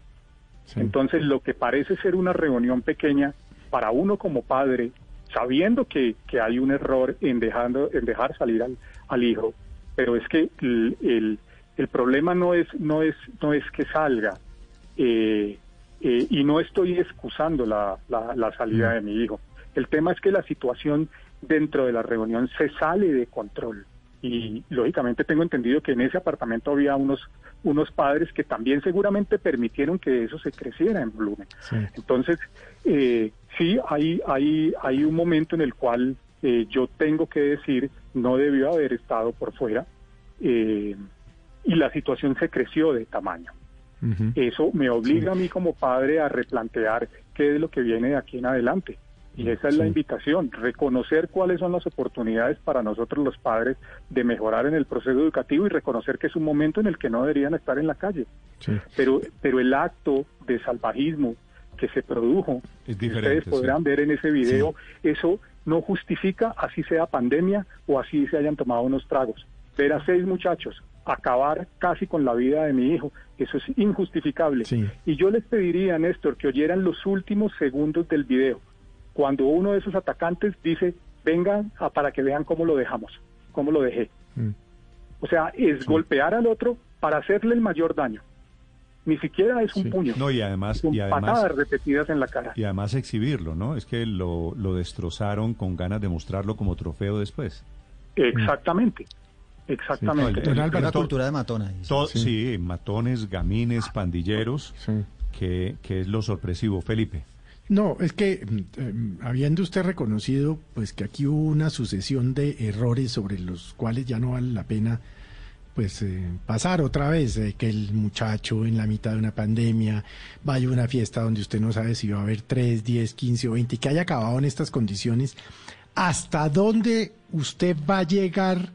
Entonces, 0.76 1.23
lo 1.23 1.40
que 1.40 1.54
parece 1.54 1.97
ser 1.97 2.14
una 2.14 2.33
reunión 2.33 2.83
pequeña, 2.83 3.35
para 3.71 3.90
uno 3.90 4.16
como 4.16 4.42
padre, 4.42 4.92
sabiendo 5.33 5.85
que, 5.85 6.14
que 6.26 6.40
hay 6.40 6.59
un 6.59 6.71
error 6.71 7.16
en, 7.21 7.40
dejando, 7.40 7.90
en 7.92 8.04
dejar 8.04 8.37
salir 8.37 8.62
al, 8.62 8.76
al 9.09 9.23
hijo, 9.23 9.52
pero 9.97 10.16
es 10.16 10.26
que 10.28 10.49
el, 10.61 10.97
el, 11.02 11.38
el, 11.76 11.88
problema 11.88 12.35
no 12.35 12.54
es, 12.54 12.73
no 12.78 13.02
es, 13.02 13.14
no 13.42 13.52
es 13.52 13.68
que 13.73 13.85
salga, 13.87 14.38
eh, 14.97 15.59
eh, 16.00 16.26
y 16.30 16.44
no 16.44 16.61
estoy 16.61 16.99
excusando 16.99 17.66
la, 17.66 17.97
la, 18.09 18.52
salida 18.56 18.90
mm. 18.90 18.94
de 18.94 19.00
mi 19.00 19.23
hijo. 19.23 19.40
El 19.75 19.88
tema 19.88 20.12
es 20.12 20.21
que 20.21 20.30
la 20.30 20.42
situación 20.42 21.09
dentro 21.42 21.87
de 21.87 21.92
la 21.92 22.02
reunión 22.02 22.49
se 22.56 22.71
sale 22.71 23.12
de 23.12 23.26
control 23.26 23.87
y 24.25 24.64
lógicamente 24.71 25.23
tengo 25.23 25.43
entendido 25.43 25.83
que 25.83 25.93
en 25.93 26.00
ese 26.00 26.16
apartamento 26.16 26.71
había 26.71 26.97
unos 26.97 27.21
unos 27.62 27.90
padres 27.90 28.33
que 28.33 28.43
también 28.43 28.83
seguramente 28.83 29.38
permitieron 29.38 29.99
que 29.99 30.25
eso 30.25 30.38
se 30.38 30.50
creciera 30.50 31.02
en 31.02 31.12
volumen. 31.12 31.47
Entonces, 31.95 32.38
eh, 32.85 33.33
sí, 33.57 33.78
hay, 33.88 34.21
hay, 34.26 34.73
hay 34.83 35.04
un 35.04 35.14
momento 35.14 35.57
en 35.57 35.62
el 35.62 35.75
cual 35.75 36.16
eh, 36.43 36.66
yo 36.71 36.87
tengo 36.87 37.26
que 37.26 37.40
decir, 37.40 37.90
no 38.12 38.37
debió 38.37 38.73
haber 38.73 38.95
estado 38.95 39.33
por 39.33 39.52
fuera, 39.54 39.87
eh, 40.40 40.97
y 41.64 41.75
la 41.75 41.90
situación 41.90 42.37
se 42.38 42.49
creció 42.49 42.93
de 42.93 43.07
tamaño. 43.07 43.52
Eso 44.35 44.71
me 44.75 44.90
obliga 44.90 45.33
a 45.33 45.35
mí 45.35 45.49
como 45.49 45.73
padre 45.73 46.21
a 46.21 46.28
replantear 46.28 47.09
qué 47.33 47.54
es 47.54 47.61
lo 47.61 47.71
que 47.71 47.81
viene 47.81 48.09
de 48.11 48.16
aquí 48.16 48.37
en 48.37 48.45
adelante. 48.45 48.99
Y 49.36 49.48
esa 49.48 49.68
es 49.68 49.76
la 49.76 49.86
invitación, 49.86 50.50
reconocer 50.52 51.28
cuáles 51.28 51.58
son 51.58 51.72
las 51.72 51.86
oportunidades 51.86 52.58
para 52.58 52.82
nosotros 52.82 53.24
los 53.24 53.36
padres 53.36 53.76
de 54.08 54.22
mejorar 54.22 54.66
en 54.66 54.74
el 54.74 54.86
proceso 54.86 55.18
educativo 55.18 55.66
y 55.66 55.70
reconocer 55.70 56.18
que 56.18 56.28
es 56.28 56.36
un 56.36 56.44
momento 56.44 56.80
en 56.80 56.86
el 56.86 56.98
que 56.98 57.10
no 57.10 57.22
deberían 57.22 57.54
estar 57.54 57.78
en 57.78 57.88
la 57.88 57.96
calle. 57.96 58.26
Pero, 58.96 59.20
pero 59.40 59.58
el 59.58 59.74
acto 59.74 60.24
de 60.46 60.60
salvajismo 60.60 61.34
que 61.76 61.88
se 61.88 62.02
produjo, 62.02 62.62
ustedes 62.86 63.44
podrán 63.44 63.82
ver 63.82 64.00
en 64.00 64.12
ese 64.12 64.30
video, 64.30 64.74
eso 65.02 65.40
no 65.64 65.80
justifica 65.82 66.54
así 66.56 66.84
sea 66.84 67.06
pandemia 67.06 67.66
o 67.86 67.98
así 67.98 68.28
se 68.28 68.36
hayan 68.36 68.54
tomado 68.54 68.82
unos 68.82 69.06
tragos. 69.08 69.46
Ver 69.76 69.92
a 69.92 70.04
seis 70.04 70.24
muchachos 70.24 70.80
acabar 71.04 71.66
casi 71.78 72.06
con 72.06 72.24
la 72.24 72.34
vida 72.34 72.64
de 72.64 72.72
mi 72.72 72.94
hijo, 72.94 73.12
eso 73.36 73.58
es 73.58 73.64
injustificable. 73.76 74.64
Y 75.04 75.16
yo 75.16 75.30
les 75.30 75.44
pediría, 75.44 75.98
Néstor, 75.98 76.36
que 76.36 76.46
oyeran 76.46 76.84
los 76.84 77.04
últimos 77.04 77.52
segundos 77.58 78.08
del 78.08 78.24
video 78.24 78.60
cuando 79.14 79.47
uno 79.47 79.73
de 79.73 79.78
esos 79.78 79.94
atacantes 79.94 80.54
dice, 80.62 80.94
vengan 81.25 81.73
a, 81.78 81.88
para 81.88 82.12
que 82.12 82.23
vean 82.23 82.44
cómo 82.44 82.66
lo 82.66 82.76
dejamos, 82.76 83.12
cómo 83.52 83.71
lo 83.71 83.80
dejé. 83.80 84.11
Mm. 84.37 84.50
O 85.21 85.26
sea, 85.26 85.49
es 85.56 85.87
golpear 85.87 86.35
al 86.35 86.47
otro 86.47 86.76
para 87.00 87.18
hacerle 87.18 87.54
el 87.54 87.61
mayor 87.61 87.94
daño. 87.94 88.21
Ni 89.06 89.18
siquiera 89.18 89.62
es 89.62 89.75
un 89.76 89.90
puño. 89.90 90.14
No, 90.16 90.30
y 90.30 90.40
además, 90.40 90.83
y 90.85 90.99
además 90.99 91.21
patadas 91.21 91.56
repetidas 91.56 92.09
en 92.09 92.21
la 92.21 92.26
cara. 92.26 92.52
Y 92.56 92.64
además 92.64 92.94
exhibirlo, 92.94 93.54
¿no? 93.54 93.76
Es 93.76 93.85
que 93.85 94.06
lo, 94.06 94.54
lo 94.56 94.75
destrozaron 94.75 95.54
con 95.54 95.76
ganas 95.76 96.00
de 96.00 96.09
mostrarlo 96.09 96.56
como 96.56 96.75
trofeo 96.75 97.18
después. 97.18 97.64
Exactamente. 98.16 99.06
Exactamente. 99.68 100.44
Sí, 100.44 100.54
la 100.54 100.92
cultura 100.92 101.26
de 101.26 101.33
matones. 101.33 101.73
sí. 102.09 102.56
matones, 102.59 103.28
gamines, 103.30 103.88
pandilleros, 103.90 104.75
que, 105.38 105.76
que 105.83 106.00
es 106.00 106.09
lo 106.09 106.23
sorpresivo. 106.23 106.80
Felipe. 106.80 107.25
No, 107.68 107.97
es 108.00 108.12
que 108.12 108.44
mm, 108.44 108.80
em, 108.80 109.18
habiendo 109.23 109.62
usted 109.62 109.83
reconocido 109.83 110.59
pues 110.75 110.92
que 110.92 111.04
aquí 111.04 111.26
hubo 111.26 111.44
una 111.44 111.71
sucesión 111.71 112.35
de 112.35 112.56
errores 112.68 113.12
sobre 113.12 113.38
los 113.38 113.75
cuales 113.75 114.06
ya 114.06 114.18
no 114.18 114.33
vale 114.33 114.52
la 114.52 114.64
pena 114.64 115.00
pues 115.75 116.02
eh, 116.02 116.23
pasar 116.47 116.80
otra 116.80 117.11
vez, 117.11 117.38
que 117.59 117.68
el 117.68 117.92
muchacho 117.92 118.64
en 118.64 118.76
la 118.76 118.87
mitad 118.87 119.12
de 119.12 119.18
una 119.18 119.35
pandemia 119.35 120.04
vaya 120.44 120.68
a 120.68 120.71
una 120.71 120.87
fiesta 120.87 121.23
donde 121.23 121.40
usted 121.40 121.61
no 121.61 121.73
sabe 121.73 121.97
si 121.97 122.09
va 122.09 122.21
a 122.21 122.23
haber 122.23 122.42
3, 122.42 122.85
10, 122.85 123.14
15 123.14 123.49
o 123.49 123.52
20 123.52 123.75
y 123.75 123.78
que 123.78 123.88
haya 123.88 124.02
acabado 124.02 124.38
en 124.38 124.44
estas 124.44 124.71
condiciones, 124.71 125.37
¿hasta 125.97 126.49
dónde 126.49 127.12
usted 127.33 127.76
va 127.90 127.99
a 127.99 128.02
llegar 128.04 128.71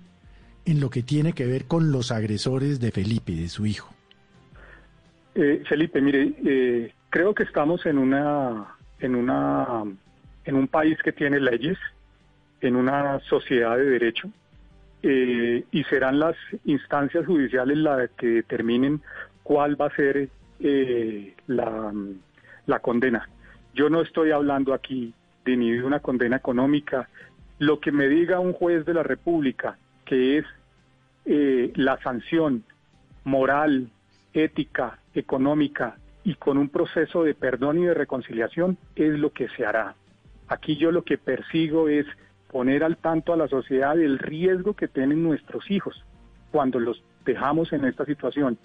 en 0.65 0.81
lo 0.81 0.89
que 0.89 1.01
tiene 1.01 1.31
que 1.31 1.46
ver 1.46 1.65
con 1.65 1.91
los 1.91 2.12
agresores 2.12 2.81
de 2.81 2.91
Felipe, 2.91 3.31
de 3.31 3.48
su 3.48 3.65
hijo? 3.65 3.93
Eh, 5.36 5.63
Felipe, 5.69 6.01
mire, 6.01 6.34
eh, 6.46 6.93
creo 7.10 7.34
que 7.34 7.43
estamos 7.43 7.86
en 7.86 7.98
una 7.98 8.75
en, 9.00 9.15
una, 9.15 9.84
en 10.46 10.56
un 10.56 10.68
país 10.68 10.98
que 11.03 11.12
tiene 11.12 11.39
leyes, 11.39 11.77
en 12.62 12.75
una 12.75 13.20
sociedad 13.22 13.77
de 13.77 13.86
derecho, 13.86 14.29
eh, 15.01 15.63
y 15.72 15.84
serán 15.86 16.20
las 16.20 16.36
instancias 16.65 17.25
judiciales 17.25 17.77
las 17.77 18.10
que 18.12 18.27
determinen 18.27 19.01
cuál 19.44 19.79
va 19.79 19.88
a 19.88 19.96
ser 19.96 20.29
eh, 20.60 21.36
la, 21.48 21.94
la 22.65 22.79
condena. 22.79 23.29
Yo 23.74 23.89
no 23.89 24.01
estoy 24.01 24.32
hablando 24.32 24.74
aquí 24.74 25.13
de 25.46 25.56
ni 25.56 25.72
de 25.72 25.84
una 25.84 26.01
condena 26.01 26.36
económica. 26.38 27.08
Lo 27.60 27.79
que 27.79 27.91
me 27.91 28.08
diga 28.08 28.39
un 28.39 28.53
juez 28.53 28.86
de 28.86 28.94
la 28.94 29.03
República, 29.03 29.77
que 30.06 30.39
es 30.39 30.46
eh, 31.25 31.72
la 31.75 31.98
sanción 32.01 32.63
moral, 33.24 33.89
ética, 34.34 35.00
económica 35.13 35.98
y 36.23 36.35
con 36.35 36.57
un 36.57 36.69
proceso 36.69 37.23
de 37.23 37.33
perdón 37.33 37.79
y 37.79 37.85
de 37.85 37.93
reconciliación 37.93 38.77
es 38.95 39.17
lo 39.17 39.31
que 39.31 39.47
se 39.49 39.65
hará. 39.65 39.95
Aquí 40.47 40.75
yo 40.75 40.91
lo 40.91 41.03
que 41.03 41.17
persigo 41.17 41.88
es 41.89 42.05
poner 42.51 42.83
al 42.83 42.97
tanto 42.97 43.33
a 43.33 43.38
la 43.38 43.47
sociedad 43.47 43.95
del 43.95 44.19
riesgo 44.19 44.73
que 44.73 44.88
tienen 44.88 45.23
nuestros 45.23 45.69
hijos 45.69 46.03
cuando 46.51 46.79
los 46.79 47.03
dejamos 47.25 47.71
en 47.73 47.85
esta 47.85 48.05
situación. 48.05 48.57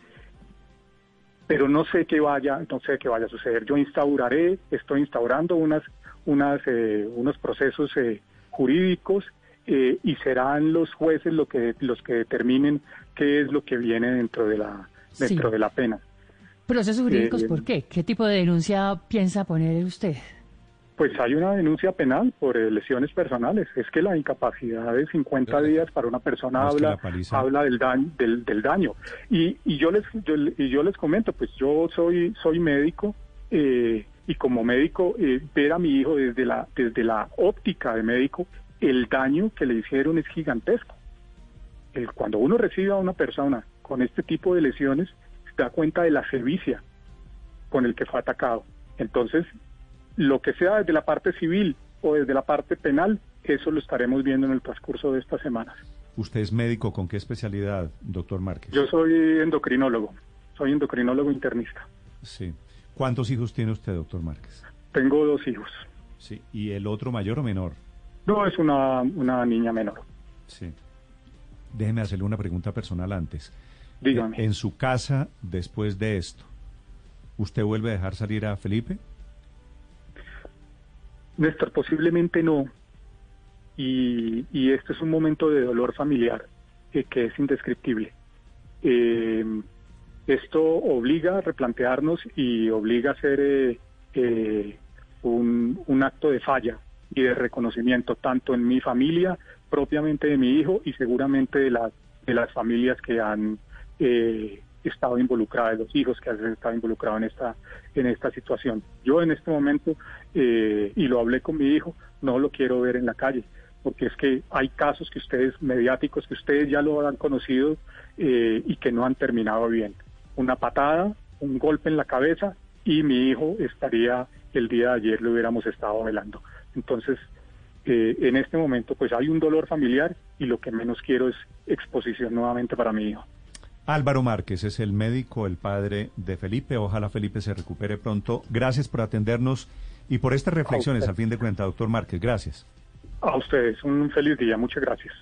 Pero 1.47 1.69
no 1.69 1.85
sé 1.85 2.07
qué 2.07 2.21
vaya, 2.21 2.61
no 2.71 2.81
sé 2.81 2.99
qué 2.99 3.09
vaya 3.09 3.27
a 3.27 3.29
suceder. 3.29 3.67
Yo 3.67 3.77
instauraré, 3.77 4.59
estoy 4.71 5.01
instaurando 5.01 5.57
unas, 5.57 5.83
unas, 6.25 6.63
eh, 6.67 7.07
unos 7.15 7.37
procesos 7.37 7.95
eh, 7.99 8.23
jurídicos 8.51 9.27
eh, 9.67 9.99
y 10.03 10.17
serán 10.17 10.73
los 10.73 10.93
jueces 10.95 11.33
lo 11.33 11.47
que, 11.47 11.75
los 11.81 12.01
que 12.03 12.15
determinen 12.15 12.81
qué 13.15 13.43
es 13.43 13.53
lo 13.53 13.63
que 13.63 13.77
viene 13.77 14.11
dentro 14.13 14.47
de 14.47 14.57
la, 14.57 14.89
dentro 15.19 15.51
de 15.51 15.59
la 15.59 15.69
pena. 15.69 16.01
¿Procesos 16.67 17.03
jurídicos 17.03 17.43
eh, 17.43 17.49
por 17.49 17.65
qué? 17.65 17.83
¿Qué 17.83 18.03
tipo 18.03 18.25
de 18.27 18.37
denuncia 18.37 18.99
piensa 19.09 19.45
poner 19.45 19.85
usted? 19.85 20.17
Pues 20.97 21.13
hay 21.19 21.35
una 21.35 21.53
denuncia 21.53 21.93
penal 21.93 22.33
por 22.39 22.57
eh, 22.57 22.71
lesiones 22.71 23.13
personales. 23.13 23.69
Es 23.77 23.91
que 23.91 24.01
la 24.01 24.17
incapacidad 24.17 24.95
de 24.95 25.07
50 25.07 25.61
días 25.63 25.91
para 25.91 26.07
una 26.07 26.21
persona 26.21 26.69
habla 26.69 26.99
habla 27.33 27.65
del 27.65 27.79
daño 27.79 28.11
del, 28.17 28.45
del 28.45 28.63
daño. 28.63 28.93
Y, 29.29 29.59
y 29.65 29.77
yo 29.77 29.91
les 29.91 30.05
yo, 30.25 30.37
y 30.37 30.69
yo 30.71 30.83
les 30.83 30.97
comento, 30.97 31.33
pues 31.33 31.51
yo 31.57 31.89
soy 31.95 32.33
soy 32.43 32.61
médico 32.61 33.15
eh, 33.51 34.07
y 34.27 34.35
como 34.37 34.65
médico 34.65 35.15
ver 35.55 35.73
a 35.73 35.79
mi 35.79 36.01
hijo 36.01 36.17
desde 36.17 36.47
la 36.47 36.67
desde 36.75 37.05
la 37.05 37.29
óptica 37.37 37.95
de 37.95 38.03
médico 38.03 38.47
el 38.81 39.07
daño 39.07 39.51
que 39.55 39.67
le 39.67 39.75
hicieron 39.75 40.17
es 40.19 40.27
gigantesco. 40.29 40.95
El, 41.93 42.11
cuando 42.13 42.39
uno 42.39 42.57
recibe 42.57 42.93
a 42.93 42.97
una 42.97 43.13
persona 43.13 43.65
con 43.83 44.01
este 44.01 44.23
tipo 44.23 44.55
de 44.55 44.63
lesiones 44.63 45.09
da 45.57 45.71
cuenta 45.71 46.03
de 46.03 46.11
la 46.11 46.29
sevicia 46.31 46.83
con 47.69 47.87
el 47.87 47.95
que 47.95 48.07
fue 48.07 48.21
atacado. 48.21 48.65
Entonces, 48.99 49.47
lo 50.17 50.41
que 50.41 50.53
sea 50.55 50.79
desde 50.79 50.93
la 50.93 51.05
parte 51.05 51.33
civil 51.35 51.77
o 52.03 52.15
desde 52.15 52.35
la 52.35 52.43
parte 52.43 52.77
penal, 52.77 53.21
eso 53.43 53.71
lo 53.71 53.81
estaremos 53.81 54.23
viendo 54.23 54.47
en 54.47 54.53
el 54.53 54.63
transcurso 54.63 55.13
de 55.13 55.21
estas 55.21 55.41
semanas. 55.43 55.75
¿Usted 56.17 56.41
es 56.41 56.53
médico 56.53 56.93
con 56.93 57.09
qué 57.09 57.17
especialidad, 57.17 57.91
doctor 58.01 58.41
Márquez? 58.41 58.73
Yo 58.73 58.87
soy 58.87 59.13
endocrinólogo, 59.41 60.15
soy 60.57 60.73
endocrinólogo 60.73 61.31
internista. 61.33 61.87
Sí. 62.23 62.55
¿Cuántos 62.95 63.31
hijos 63.31 63.53
tiene 63.53 63.73
usted, 63.73 63.95
doctor 63.95 64.23
Márquez? 64.23 64.63
Tengo 64.93 65.27
dos 65.27 65.47
hijos. 65.49 65.69
Sí. 66.19 66.41
¿Y 66.53 66.71
el 66.71 66.87
otro 66.87 67.11
mayor 67.11 67.41
o 67.41 67.43
menor? 67.43 67.73
No, 68.27 68.47
es 68.47 68.57
una, 68.59 69.03
una 69.03 69.45
niña 69.45 69.73
menor. 69.73 70.01
Sí. 70.47 70.73
Déjeme 71.73 72.03
hacerle 72.03 72.25
una 72.25 72.37
pregunta 72.37 72.73
personal 72.73 73.13
antes. 73.13 73.53
Dígame. 74.01 74.43
En 74.43 74.55
su 74.55 74.77
casa, 74.77 75.29
después 75.43 75.99
de 75.99 76.17
esto, 76.17 76.45
¿usted 77.39 77.63
vuelve 77.63 77.91
a 77.91 77.93
dejar 77.95 78.15
salir 78.15 78.47
a 78.47 78.57
Felipe? 78.57 78.99
Néstor, 81.37 81.73
posiblemente 81.73 82.43
no. 82.43 82.67
Y, 83.77 84.47
y 84.53 84.73
este 84.73 84.93
es 84.93 85.01
un 85.01 85.11
momento 85.11 85.51
de 85.51 85.63
dolor 85.63 85.95
familiar 85.95 86.47
eh, 86.93 87.05
que 87.11 87.27
es 87.27 87.39
indescriptible. 87.39 88.13
Eh, 88.83 89.45
esto 90.27 90.63
obliga 90.63 91.39
a 91.39 91.41
replantearnos 91.41 92.21
y 92.37 92.71
obliga 92.71 93.11
a 93.11 93.15
hacer 93.15 93.79
eh, 94.15 94.79
un, 95.23 95.81
un 95.87 96.03
acto 96.03 96.31
de 96.31 96.41
falla 96.41 96.79
y 97.15 97.23
de 97.23 97.35
reconocimiento, 97.35 98.15
tanto 98.17 98.55
en 98.55 98.67
mi 98.67 98.81
familia, 98.81 99.39
propiamente 99.71 100.29
de 100.29 100.37
mi 100.37 100.61
hijo 100.61 100.81
y 100.85 100.93
seguramente 100.93 101.59
de 101.59 101.71
las, 101.71 101.93
de 102.27 102.35
las 102.35 102.53
familias 102.53 103.01
que 103.01 103.21
han 103.21 103.59
eh, 103.99 104.63
estado 104.89 105.19
involucrada, 105.19 105.71
de 105.71 105.79
los 105.79 105.95
hijos 105.95 106.21
que 106.21 106.31
han 106.31 106.53
estado 106.53 106.75
involucrados 106.75 107.19
en 107.19 107.25
esta, 107.25 107.57
en 107.95 108.07
esta 108.07 108.31
situación. 108.31 108.83
Yo 109.05 109.23
en 109.23 109.31
este 109.31 109.51
momento, 109.51 109.97
eh, 110.35 110.93
y 110.95 111.09
lo 111.09 111.21
hablé 111.21 111.41
con 111.41 111.57
mi 111.57 111.69
hijo, 111.69 111.95
no 112.23 112.39
lo 112.39 112.51
quiero 112.51 112.81
ver 112.81 112.97
en 112.97 113.07
la 113.07 113.15
calle, 113.15 113.45
porque 113.83 114.07
es 114.07 114.17
que 114.17 114.43
hay 114.51 114.69
casos 114.69 115.11
que 115.11 115.19
ustedes, 115.19 115.61
mediáticos, 115.63 116.27
que 116.27 116.35
ustedes 116.35 116.69
ya 116.71 116.83
lo 116.83 117.07
han 117.07 117.17
conocido 117.17 117.77
eh, 118.19 118.63
y 118.65 118.77
que 118.77 118.93
no 118.93 119.05
han 119.05 119.15
terminado 119.15 119.69
bien. 119.69 119.95
Una 120.37 120.57
patada, 120.57 121.15
un 121.41 121.59
golpe 121.59 121.89
en 121.89 121.97
la 121.97 122.05
cabeza 122.05 122.57
y 122.85 123.03
mi 123.03 123.31
hijo 123.31 123.57
estaría, 123.59 124.27
el 124.53 124.69
día 124.69 124.91
de 124.91 124.95
ayer 124.95 125.23
lo 125.23 125.33
hubiéramos 125.33 125.67
estado 125.67 126.03
velando. 126.05 126.43
Entonces, 126.75 127.19
eh, 127.85 128.17
en 128.21 128.37
este 128.37 128.57
momento 128.57 128.95
pues 128.95 129.13
hay 129.13 129.29
un 129.29 129.39
dolor 129.39 129.67
familiar 129.67 130.17
y 130.39 130.47
lo 130.47 130.59
que 130.59 130.71
menos 130.71 131.03
quiero 131.03 131.29
es 131.29 131.37
exposición 131.67 132.35
nuevamente 132.35 132.77
para 132.77 132.93
mi 132.93 133.11
hijo. 133.11 133.25
Álvaro 133.87 134.23
Márquez 134.23 134.65
es 134.65 134.81
el 134.81 134.93
médico, 134.93 135.47
el 135.47 135.57
padre 135.57 136.11
de 136.17 136.37
Felipe. 136.37 136.77
Ojalá 136.77 137.11
Felipe 137.11 137.41
se 137.41 137.55
recupere 137.55 137.99
pronto. 137.99 138.43
Gracias 138.51 138.89
por 138.89 139.03
atendernos 139.03 139.69
y 140.09 140.19
por 140.19 140.35
estas 140.35 140.55
reflexiones, 140.55 141.09
al 141.09 141.15
fin 141.15 141.29
de 141.29 141.39
cuentas, 141.39 141.67
doctor 141.67 141.89
Márquez. 141.89 142.21
Gracias. 142.21 142.67
A 143.21 143.37
ustedes, 143.37 143.83
un 143.85 144.11
feliz 144.11 144.37
día. 144.39 144.57
Muchas 144.57 144.83
gracias. 144.83 145.15